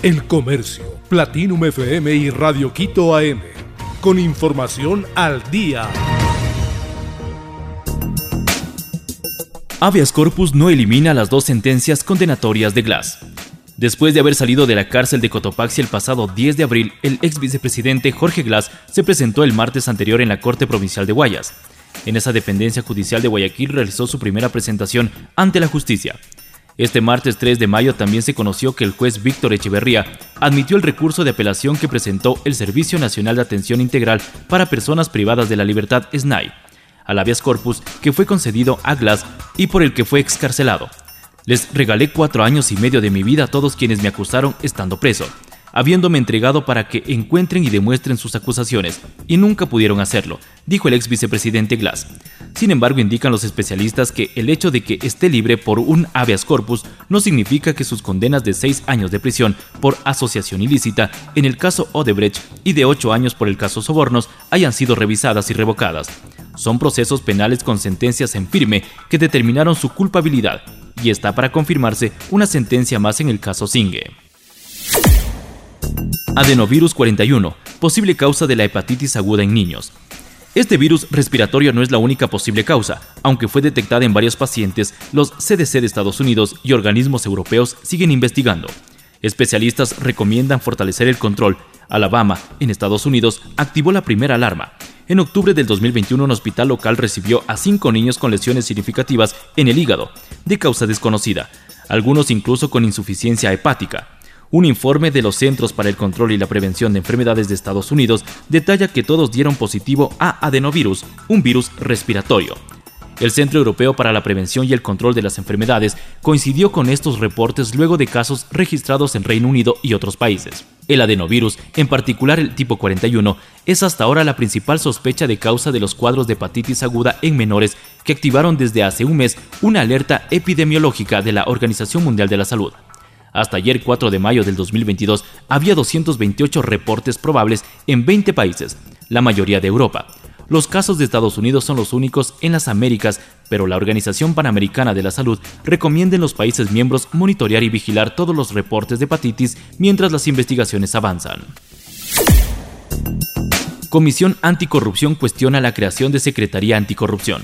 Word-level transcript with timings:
El 0.00 0.28
Comercio, 0.28 0.84
Platinum 1.08 1.64
FM 1.64 2.14
y 2.14 2.30
Radio 2.30 2.72
Quito 2.72 3.16
AM. 3.16 3.40
Con 4.00 4.20
información 4.20 5.04
al 5.16 5.42
día. 5.50 5.88
Habeas 9.80 10.12
corpus 10.12 10.54
no 10.54 10.70
elimina 10.70 11.14
las 11.14 11.30
dos 11.30 11.46
sentencias 11.46 12.04
condenatorias 12.04 12.76
de 12.76 12.82
Glass. 12.82 13.18
Después 13.76 14.14
de 14.14 14.20
haber 14.20 14.36
salido 14.36 14.66
de 14.66 14.76
la 14.76 14.88
cárcel 14.88 15.20
de 15.20 15.30
Cotopaxi 15.30 15.80
el 15.80 15.88
pasado 15.88 16.28
10 16.28 16.56
de 16.56 16.62
abril, 16.62 16.92
el 17.02 17.18
ex 17.20 17.40
vicepresidente 17.40 18.12
Jorge 18.12 18.44
Glass 18.44 18.70
se 18.92 19.02
presentó 19.02 19.42
el 19.42 19.52
martes 19.52 19.88
anterior 19.88 20.20
en 20.20 20.28
la 20.28 20.40
Corte 20.40 20.68
Provincial 20.68 21.06
de 21.06 21.12
Guayas. 21.12 21.54
En 22.06 22.16
esa 22.16 22.32
dependencia 22.32 22.82
judicial 22.82 23.20
de 23.20 23.26
Guayaquil 23.26 23.70
realizó 23.70 24.06
su 24.06 24.20
primera 24.20 24.48
presentación 24.50 25.10
ante 25.34 25.58
la 25.58 25.66
justicia. 25.66 26.14
Este 26.78 27.00
martes 27.00 27.38
3 27.38 27.58
de 27.58 27.66
mayo 27.66 27.96
también 27.96 28.22
se 28.22 28.34
conoció 28.34 28.76
que 28.76 28.84
el 28.84 28.92
juez 28.92 29.20
Víctor 29.24 29.52
Echeverría 29.52 30.06
admitió 30.36 30.76
el 30.76 30.84
recurso 30.84 31.24
de 31.24 31.30
apelación 31.30 31.76
que 31.76 31.88
presentó 31.88 32.40
el 32.44 32.54
Servicio 32.54 33.00
Nacional 33.00 33.34
de 33.34 33.42
Atención 33.42 33.80
Integral 33.80 34.22
para 34.46 34.66
Personas 34.66 35.08
Privadas 35.08 35.48
de 35.48 35.56
la 35.56 35.64
Libertad, 35.64 36.06
SNAI, 36.16 36.52
al 37.04 37.18
habeas 37.18 37.42
corpus 37.42 37.82
que 38.00 38.12
fue 38.12 38.26
concedido 38.26 38.78
a 38.84 38.94
Glass 38.94 39.26
y 39.56 39.66
por 39.66 39.82
el 39.82 39.92
que 39.92 40.04
fue 40.04 40.20
excarcelado. 40.20 40.88
Les 41.46 41.74
regalé 41.74 42.12
cuatro 42.12 42.44
años 42.44 42.70
y 42.70 42.76
medio 42.76 43.00
de 43.00 43.10
mi 43.10 43.24
vida 43.24 43.44
a 43.44 43.48
todos 43.48 43.74
quienes 43.74 44.00
me 44.00 44.08
acusaron 44.08 44.54
estando 44.62 45.00
preso, 45.00 45.28
habiéndome 45.72 46.18
entregado 46.18 46.64
para 46.64 46.86
que 46.86 47.02
encuentren 47.08 47.64
y 47.64 47.70
demuestren 47.70 48.18
sus 48.18 48.36
acusaciones, 48.36 49.00
y 49.26 49.36
nunca 49.36 49.66
pudieron 49.66 49.98
hacerlo, 49.98 50.38
dijo 50.64 50.86
el 50.86 50.94
ex 50.94 51.08
vicepresidente 51.08 51.74
Glass. 51.74 52.06
Sin 52.58 52.72
embargo, 52.72 52.98
indican 52.98 53.30
los 53.30 53.44
especialistas 53.44 54.10
que 54.10 54.32
el 54.34 54.50
hecho 54.50 54.72
de 54.72 54.80
que 54.80 54.98
esté 55.02 55.28
libre 55.28 55.58
por 55.58 55.78
un 55.78 56.08
habeas 56.12 56.44
corpus 56.44 56.84
no 57.08 57.20
significa 57.20 57.72
que 57.72 57.84
sus 57.84 58.02
condenas 58.02 58.42
de 58.42 58.52
seis 58.52 58.82
años 58.88 59.12
de 59.12 59.20
prisión 59.20 59.54
por 59.80 59.96
asociación 60.02 60.60
ilícita 60.60 61.08
en 61.36 61.44
el 61.44 61.56
caso 61.56 61.88
Odebrecht 61.92 62.40
y 62.64 62.72
de 62.72 62.84
ocho 62.84 63.12
años 63.12 63.36
por 63.36 63.46
el 63.46 63.56
caso 63.56 63.80
Sobornos 63.80 64.28
hayan 64.50 64.72
sido 64.72 64.96
revisadas 64.96 65.48
y 65.50 65.54
revocadas. 65.54 66.08
Son 66.56 66.80
procesos 66.80 67.20
penales 67.20 67.62
con 67.62 67.78
sentencias 67.78 68.34
en 68.34 68.48
firme 68.48 68.82
que 69.08 69.18
determinaron 69.18 69.76
su 69.76 69.90
culpabilidad 69.90 70.62
y 71.00 71.10
está 71.10 71.36
para 71.36 71.52
confirmarse 71.52 72.10
una 72.32 72.46
sentencia 72.46 72.98
más 72.98 73.20
en 73.20 73.28
el 73.28 73.38
caso 73.38 73.68
Singe. 73.68 74.10
Adenovirus 76.34 76.92
41, 76.92 77.54
posible 77.78 78.16
causa 78.16 78.48
de 78.48 78.56
la 78.56 78.64
hepatitis 78.64 79.14
aguda 79.14 79.44
en 79.44 79.54
niños. 79.54 79.92
Este 80.54 80.76
virus 80.76 81.06
respiratorio 81.10 81.72
no 81.72 81.82
es 81.82 81.90
la 81.90 81.98
única 81.98 82.28
posible 82.28 82.64
causa, 82.64 83.00
aunque 83.22 83.48
fue 83.48 83.62
detectada 83.62 84.04
en 84.04 84.14
varios 84.14 84.36
pacientes, 84.36 84.94
los 85.12 85.32
CDC 85.32 85.80
de 85.80 85.86
Estados 85.86 86.20
Unidos 86.20 86.56
y 86.62 86.72
organismos 86.72 87.26
europeos 87.26 87.76
siguen 87.82 88.10
investigando. 88.10 88.68
Especialistas 89.20 89.98
recomiendan 89.98 90.60
fortalecer 90.60 91.06
el 91.08 91.18
control. 91.18 91.58
Alabama, 91.88 92.38
en 92.60 92.70
Estados 92.70 93.06
Unidos, 93.06 93.42
activó 93.56 93.92
la 93.92 94.02
primera 94.02 94.36
alarma. 94.36 94.72
En 95.06 95.20
octubre 95.20 95.54
del 95.54 95.66
2021, 95.66 96.22
un 96.22 96.30
hospital 96.30 96.68
local 96.68 96.96
recibió 96.96 97.42
a 97.46 97.56
cinco 97.56 97.92
niños 97.92 98.18
con 98.18 98.30
lesiones 98.30 98.64
significativas 98.64 99.34
en 99.56 99.68
el 99.68 99.78
hígado, 99.78 100.10
de 100.44 100.58
causa 100.58 100.86
desconocida, 100.86 101.50
algunos 101.88 102.30
incluso 102.30 102.70
con 102.70 102.84
insuficiencia 102.84 103.52
hepática. 103.52 104.17
Un 104.50 104.64
informe 104.64 105.10
de 105.10 105.20
los 105.20 105.36
Centros 105.36 105.74
para 105.74 105.90
el 105.90 105.96
Control 105.96 106.32
y 106.32 106.38
la 106.38 106.46
Prevención 106.46 106.94
de 106.94 107.00
Enfermedades 107.00 107.48
de 107.48 107.54
Estados 107.54 107.92
Unidos 107.92 108.24
detalla 108.48 108.88
que 108.88 109.02
todos 109.02 109.30
dieron 109.30 109.56
positivo 109.56 110.14
a 110.18 110.44
adenovirus, 110.46 111.04
un 111.28 111.42
virus 111.42 111.70
respiratorio. 111.78 112.54
El 113.20 113.30
Centro 113.30 113.58
Europeo 113.58 113.94
para 113.94 114.12
la 114.12 114.22
Prevención 114.22 114.64
y 114.64 114.72
el 114.72 114.80
Control 114.80 115.12
de 115.12 115.20
las 115.20 115.36
Enfermedades 115.36 115.98
coincidió 116.22 116.72
con 116.72 116.88
estos 116.88 117.18
reportes 117.18 117.74
luego 117.74 117.98
de 117.98 118.06
casos 118.06 118.46
registrados 118.50 119.16
en 119.16 119.24
Reino 119.24 119.48
Unido 119.48 119.74
y 119.82 119.92
otros 119.92 120.16
países. 120.16 120.64
El 120.86 121.02
adenovirus, 121.02 121.58
en 121.76 121.88
particular 121.88 122.40
el 122.40 122.54
tipo 122.54 122.76
41, 122.76 123.36
es 123.66 123.82
hasta 123.82 124.04
ahora 124.04 124.24
la 124.24 124.36
principal 124.36 124.78
sospecha 124.78 125.26
de 125.26 125.36
causa 125.36 125.72
de 125.72 125.80
los 125.80 125.94
cuadros 125.94 126.26
de 126.26 126.34
hepatitis 126.34 126.82
aguda 126.82 127.18
en 127.20 127.36
menores 127.36 127.76
que 128.02 128.12
activaron 128.14 128.56
desde 128.56 128.82
hace 128.82 129.04
un 129.04 129.18
mes 129.18 129.36
una 129.60 129.82
alerta 129.82 130.26
epidemiológica 130.30 131.20
de 131.20 131.32
la 131.32 131.44
Organización 131.48 132.04
Mundial 132.04 132.28
de 132.28 132.36
la 132.38 132.46
Salud. 132.46 132.72
Hasta 133.32 133.56
ayer 133.56 133.82
4 133.82 134.10
de 134.10 134.18
mayo 134.18 134.44
del 134.44 134.56
2022 134.56 135.24
había 135.48 135.74
228 135.74 136.62
reportes 136.62 137.18
probables 137.18 137.64
en 137.86 138.04
20 138.04 138.32
países, 138.32 138.76
la 139.08 139.22
mayoría 139.22 139.60
de 139.60 139.68
Europa. 139.68 140.06
Los 140.48 140.66
casos 140.66 140.96
de 140.96 141.04
Estados 141.04 141.36
Unidos 141.36 141.64
son 141.64 141.76
los 141.76 141.92
únicos 141.92 142.34
en 142.40 142.52
las 142.52 142.68
Américas, 142.68 143.20
pero 143.50 143.66
la 143.66 143.76
Organización 143.76 144.34
Panamericana 144.34 144.94
de 144.94 145.02
la 145.02 145.10
Salud 145.10 145.38
recomienda 145.62 146.14
en 146.14 146.22
los 146.22 146.32
países 146.32 146.70
miembros 146.70 147.08
monitorear 147.12 147.62
y 147.62 147.68
vigilar 147.68 148.16
todos 148.16 148.34
los 148.34 148.54
reportes 148.54 148.98
de 148.98 149.04
hepatitis 149.04 149.58
mientras 149.78 150.10
las 150.10 150.26
investigaciones 150.26 150.94
avanzan. 150.94 151.42
Comisión 153.90 154.36
Anticorrupción 154.40 155.14
cuestiona 155.14 155.60
la 155.60 155.74
creación 155.74 156.12
de 156.12 156.20
Secretaría 156.20 156.76
Anticorrupción. 156.76 157.42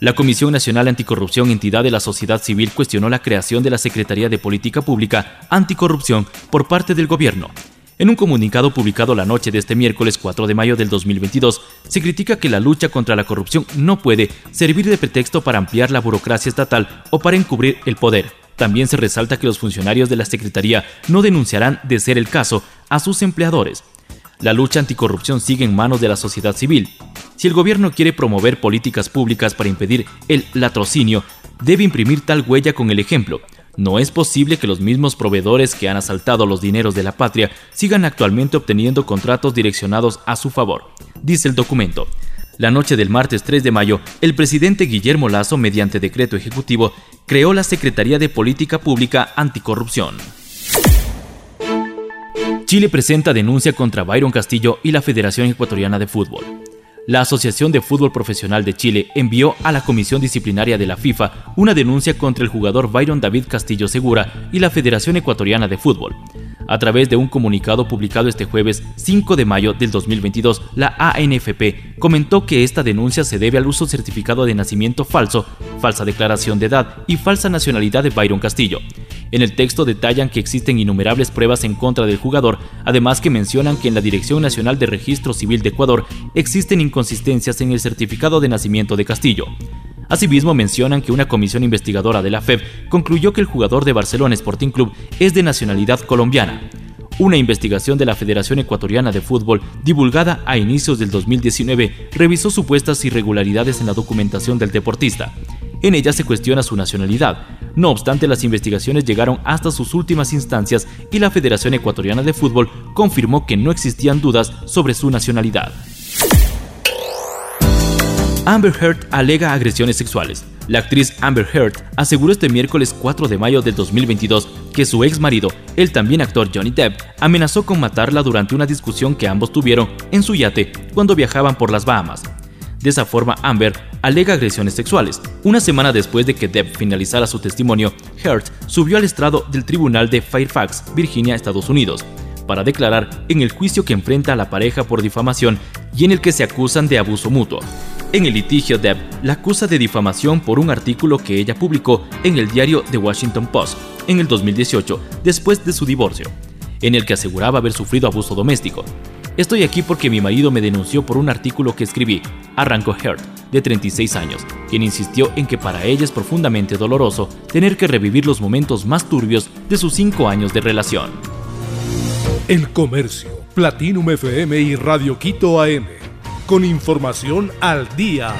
La 0.00 0.12
Comisión 0.12 0.52
Nacional 0.52 0.86
Anticorrupción, 0.86 1.50
entidad 1.50 1.82
de 1.82 1.90
la 1.90 1.98
sociedad 1.98 2.40
civil, 2.40 2.70
cuestionó 2.70 3.08
la 3.08 3.20
creación 3.20 3.64
de 3.64 3.70
la 3.70 3.78
Secretaría 3.78 4.28
de 4.28 4.38
Política 4.38 4.80
Pública 4.80 5.40
Anticorrupción 5.50 6.24
por 6.50 6.68
parte 6.68 6.94
del 6.94 7.08
gobierno. 7.08 7.50
En 7.98 8.08
un 8.08 8.14
comunicado 8.14 8.72
publicado 8.72 9.16
la 9.16 9.24
noche 9.24 9.50
de 9.50 9.58
este 9.58 9.74
miércoles 9.74 10.16
4 10.16 10.46
de 10.46 10.54
mayo 10.54 10.76
del 10.76 10.88
2022, 10.88 11.60
se 11.88 12.00
critica 12.00 12.36
que 12.36 12.48
la 12.48 12.60
lucha 12.60 12.90
contra 12.90 13.16
la 13.16 13.24
corrupción 13.24 13.66
no 13.74 13.98
puede 13.98 14.30
servir 14.52 14.88
de 14.88 14.98
pretexto 14.98 15.42
para 15.42 15.58
ampliar 15.58 15.90
la 15.90 16.00
burocracia 16.00 16.48
estatal 16.48 17.02
o 17.10 17.18
para 17.18 17.36
encubrir 17.36 17.78
el 17.84 17.96
poder. 17.96 18.30
También 18.54 18.86
se 18.86 18.96
resalta 18.96 19.36
que 19.36 19.48
los 19.48 19.58
funcionarios 19.58 20.08
de 20.08 20.14
la 20.14 20.26
Secretaría 20.26 20.84
no 21.08 21.22
denunciarán, 21.22 21.80
de 21.82 21.98
ser 21.98 22.18
el 22.18 22.28
caso, 22.28 22.62
a 22.88 23.00
sus 23.00 23.20
empleadores. 23.22 23.82
La 24.40 24.52
lucha 24.52 24.78
anticorrupción 24.78 25.40
sigue 25.40 25.64
en 25.64 25.74
manos 25.74 26.00
de 26.00 26.08
la 26.08 26.14
sociedad 26.14 26.54
civil. 26.54 26.88
Si 27.38 27.46
el 27.46 27.54
gobierno 27.54 27.92
quiere 27.92 28.12
promover 28.12 28.60
políticas 28.60 29.08
públicas 29.08 29.54
para 29.54 29.68
impedir 29.68 30.06
el 30.26 30.44
latrocinio, 30.54 31.22
debe 31.62 31.84
imprimir 31.84 32.20
tal 32.22 32.44
huella 32.44 32.72
con 32.72 32.90
el 32.90 32.98
ejemplo. 32.98 33.40
No 33.76 34.00
es 34.00 34.10
posible 34.10 34.56
que 34.56 34.66
los 34.66 34.80
mismos 34.80 35.14
proveedores 35.14 35.76
que 35.76 35.88
han 35.88 35.96
asaltado 35.96 36.46
los 36.46 36.60
dineros 36.60 36.96
de 36.96 37.04
la 37.04 37.12
patria 37.12 37.52
sigan 37.72 38.04
actualmente 38.04 38.56
obteniendo 38.56 39.06
contratos 39.06 39.54
direccionados 39.54 40.18
a 40.26 40.34
su 40.34 40.50
favor, 40.50 40.86
dice 41.22 41.46
el 41.46 41.54
documento. 41.54 42.08
La 42.56 42.72
noche 42.72 42.96
del 42.96 43.08
martes 43.08 43.44
3 43.44 43.62
de 43.62 43.70
mayo, 43.70 44.00
el 44.20 44.34
presidente 44.34 44.86
Guillermo 44.86 45.28
Lazo, 45.28 45.56
mediante 45.56 46.00
decreto 46.00 46.34
ejecutivo, 46.34 46.92
creó 47.24 47.54
la 47.54 47.62
Secretaría 47.62 48.18
de 48.18 48.28
Política 48.28 48.80
Pública 48.80 49.32
Anticorrupción. 49.36 50.16
Chile 52.64 52.88
presenta 52.88 53.32
denuncia 53.32 53.72
contra 53.74 54.02
Byron 54.02 54.32
Castillo 54.32 54.80
y 54.82 54.90
la 54.90 55.02
Federación 55.02 55.46
Ecuatoriana 55.46 56.00
de 56.00 56.08
Fútbol 56.08 56.44
la 57.08 57.22
Asociación 57.22 57.72
de 57.72 57.80
Fútbol 57.80 58.12
Profesional 58.12 58.66
de 58.66 58.74
Chile 58.74 59.08
envió 59.14 59.54
a 59.64 59.72
la 59.72 59.80
Comisión 59.80 60.20
Disciplinaria 60.20 60.76
de 60.76 60.86
la 60.86 60.98
FIFA 60.98 61.54
una 61.56 61.72
denuncia 61.72 62.18
contra 62.18 62.44
el 62.44 62.50
jugador 62.50 62.92
Byron 62.92 63.18
David 63.18 63.44
Castillo 63.48 63.88
Segura 63.88 64.50
y 64.52 64.58
la 64.58 64.68
Federación 64.68 65.16
Ecuatoriana 65.16 65.68
de 65.68 65.78
Fútbol. 65.78 66.14
A 66.66 66.78
través 66.78 67.08
de 67.08 67.16
un 67.16 67.28
comunicado 67.28 67.88
publicado 67.88 68.28
este 68.28 68.44
jueves 68.44 68.82
5 68.96 69.36
de 69.36 69.46
mayo 69.46 69.72
del 69.72 69.90
2022, 69.90 70.60
la 70.74 70.94
ANFP 70.98 71.98
comentó 71.98 72.44
que 72.44 72.62
esta 72.62 72.82
denuncia 72.82 73.24
se 73.24 73.38
debe 73.38 73.56
al 73.56 73.66
uso 73.66 73.86
certificado 73.86 74.44
de 74.44 74.54
nacimiento 74.54 75.06
falso, 75.06 75.46
falsa 75.80 76.04
declaración 76.04 76.58
de 76.58 76.66
edad 76.66 77.04
y 77.06 77.16
falsa 77.16 77.48
nacionalidad 77.48 78.02
de 78.02 78.10
Byron 78.10 78.38
Castillo. 78.38 78.80
En 79.30 79.42
el 79.42 79.54
texto 79.54 79.84
detallan 79.84 80.30
que 80.30 80.40
existen 80.40 80.78
innumerables 80.78 81.30
pruebas 81.30 81.64
en 81.64 81.74
contra 81.74 82.06
del 82.06 82.16
jugador, 82.16 82.58
además 82.84 83.20
que 83.20 83.30
mencionan 83.30 83.76
que 83.76 83.88
en 83.88 83.94
la 83.94 84.00
Dirección 84.00 84.42
Nacional 84.42 84.78
de 84.78 84.86
Registro 84.86 85.32
Civil 85.32 85.62
de 85.62 85.70
Ecuador 85.70 86.06
existen 86.34 86.80
inconsistencias 86.80 87.60
en 87.60 87.72
el 87.72 87.80
certificado 87.80 88.40
de 88.40 88.48
nacimiento 88.48 88.96
de 88.96 89.04
Castillo. 89.04 89.46
Asimismo 90.08 90.54
mencionan 90.54 91.02
que 91.02 91.12
una 91.12 91.28
comisión 91.28 91.62
investigadora 91.62 92.22
de 92.22 92.30
la 92.30 92.40
FEB 92.40 92.62
concluyó 92.88 93.32
que 93.32 93.42
el 93.42 93.46
jugador 93.46 93.84
de 93.84 93.92
Barcelona 93.92 94.34
Sporting 94.34 94.70
Club 94.70 94.92
es 95.20 95.34
de 95.34 95.42
nacionalidad 95.42 96.00
colombiana. 96.00 96.62
Una 97.18 97.36
investigación 97.36 97.98
de 97.98 98.06
la 98.06 98.14
Federación 98.14 98.60
Ecuatoriana 98.60 99.10
de 99.10 99.20
Fútbol, 99.20 99.60
divulgada 99.82 100.40
a 100.46 100.56
inicios 100.56 100.98
del 101.00 101.10
2019, 101.10 102.10
revisó 102.12 102.48
supuestas 102.48 103.04
irregularidades 103.04 103.80
en 103.80 103.86
la 103.86 103.92
documentación 103.92 104.56
del 104.58 104.70
deportista. 104.70 105.34
En 105.82 105.94
ella 105.94 106.12
se 106.12 106.24
cuestiona 106.24 106.62
su 106.62 106.76
nacionalidad. 106.76 107.46
No 107.76 107.90
obstante, 107.90 108.26
las 108.26 108.44
investigaciones 108.44 109.04
llegaron 109.04 109.38
hasta 109.44 109.70
sus 109.70 109.94
últimas 109.94 110.32
instancias 110.32 110.86
y 111.12 111.18
la 111.18 111.30
Federación 111.30 111.74
Ecuatoriana 111.74 112.22
de 112.22 112.32
Fútbol 112.32 112.68
confirmó 112.94 113.46
que 113.46 113.56
no 113.56 113.70
existían 113.70 114.20
dudas 114.20 114.52
sobre 114.66 114.94
su 114.94 115.10
nacionalidad. 115.10 115.72
Amber 118.44 118.72
Heard 118.80 119.06
alega 119.10 119.52
agresiones 119.52 119.96
sexuales. 119.96 120.42
La 120.68 120.78
actriz 120.78 121.14
Amber 121.20 121.46
Heard 121.52 121.74
aseguró 121.96 122.32
este 122.32 122.48
miércoles 122.48 122.94
4 122.98 123.28
de 123.28 123.36
mayo 123.36 123.60
del 123.60 123.74
2022 123.74 124.48
que 124.72 124.86
su 124.86 125.04
ex 125.04 125.20
marido, 125.20 125.48
el 125.76 125.92
también 125.92 126.22
actor 126.22 126.48
Johnny 126.52 126.70
Depp, 126.70 126.98
amenazó 127.20 127.64
con 127.64 127.78
matarla 127.78 128.22
durante 128.22 128.54
una 128.54 128.64
discusión 128.64 129.14
que 129.14 129.28
ambos 129.28 129.52
tuvieron 129.52 129.88
en 130.12 130.22
su 130.22 130.34
yate 130.34 130.72
cuando 130.94 131.14
viajaban 131.14 131.56
por 131.56 131.70
las 131.70 131.84
Bahamas. 131.84 132.22
De 132.80 132.90
esa 132.90 133.04
forma, 133.04 133.34
Amber 133.42 133.72
alega 134.02 134.34
agresiones 134.34 134.74
sexuales. 134.74 135.20
Una 135.42 135.60
semana 135.60 135.92
después 135.92 136.26
de 136.26 136.34
que 136.34 136.48
Depp 136.48 136.76
finalizara 136.76 137.26
su 137.26 137.40
testimonio, 137.40 137.92
Heard 138.22 138.44
subió 138.66 138.98
al 138.98 139.04
estrado 139.04 139.44
del 139.50 139.64
tribunal 139.64 140.08
de 140.10 140.22
Fairfax, 140.22 140.94
Virginia, 140.94 141.34
Estados 141.34 141.68
Unidos, 141.68 142.04
para 142.46 142.62
declarar 142.62 143.24
en 143.28 143.42
el 143.42 143.50
juicio 143.50 143.84
que 143.84 143.94
enfrenta 143.94 144.32
a 144.32 144.36
la 144.36 144.48
pareja 144.48 144.84
por 144.84 145.02
difamación 145.02 145.58
y 145.96 146.04
en 146.04 146.12
el 146.12 146.20
que 146.20 146.32
se 146.32 146.44
acusan 146.44 146.86
de 146.86 146.98
abuso 146.98 147.30
mutuo. 147.30 147.60
En 148.12 148.24
el 148.24 148.34
litigio, 148.34 148.78
Depp 148.78 148.96
la 149.22 149.34
acusa 149.34 149.66
de 149.66 149.78
difamación 149.78 150.40
por 150.40 150.58
un 150.58 150.70
artículo 150.70 151.18
que 151.18 151.38
ella 151.38 151.54
publicó 151.54 152.06
en 152.22 152.38
el 152.38 152.48
diario 152.48 152.84
The 152.90 152.96
Washington 152.96 153.48
Post 153.48 153.76
en 154.06 154.20
el 154.20 154.28
2018, 154.28 155.00
después 155.24 155.64
de 155.64 155.72
su 155.72 155.84
divorcio, 155.84 156.30
en 156.80 156.94
el 156.94 157.04
que 157.04 157.14
aseguraba 157.14 157.58
haber 157.58 157.72
sufrido 157.72 158.08
abuso 158.08 158.34
doméstico. 158.34 158.84
Estoy 159.38 159.62
aquí 159.62 159.82
porque 159.82 160.10
mi 160.10 160.20
marido 160.20 160.50
me 160.50 160.60
denunció 160.60 161.06
por 161.06 161.16
un 161.16 161.28
artículo 161.28 161.76
que 161.76 161.84
escribí, 161.84 162.20
arrancó 162.56 162.96
Heard, 163.00 163.20
de 163.52 163.62
36 163.62 164.16
años, 164.16 164.44
quien 164.68 164.82
insistió 164.82 165.30
en 165.36 165.46
que 165.46 165.56
para 165.56 165.84
ella 165.84 166.02
es 166.02 166.10
profundamente 166.10 166.76
doloroso 166.76 167.28
tener 167.52 167.76
que 167.76 167.86
revivir 167.86 168.26
los 168.26 168.40
momentos 168.40 168.84
más 168.84 169.08
turbios 169.08 169.48
de 169.68 169.76
sus 169.76 169.94
cinco 169.94 170.28
años 170.28 170.52
de 170.52 170.60
relación. 170.60 171.12
El 172.48 172.70
Comercio, 172.70 173.30
Platinum 173.54 174.10
FM 174.10 174.58
y 174.58 174.74
Radio 174.74 175.20
Quito 175.20 175.62
AM, 175.62 175.86
con 176.46 176.64
información 176.64 177.52
al 177.60 177.88
día. 177.94 178.34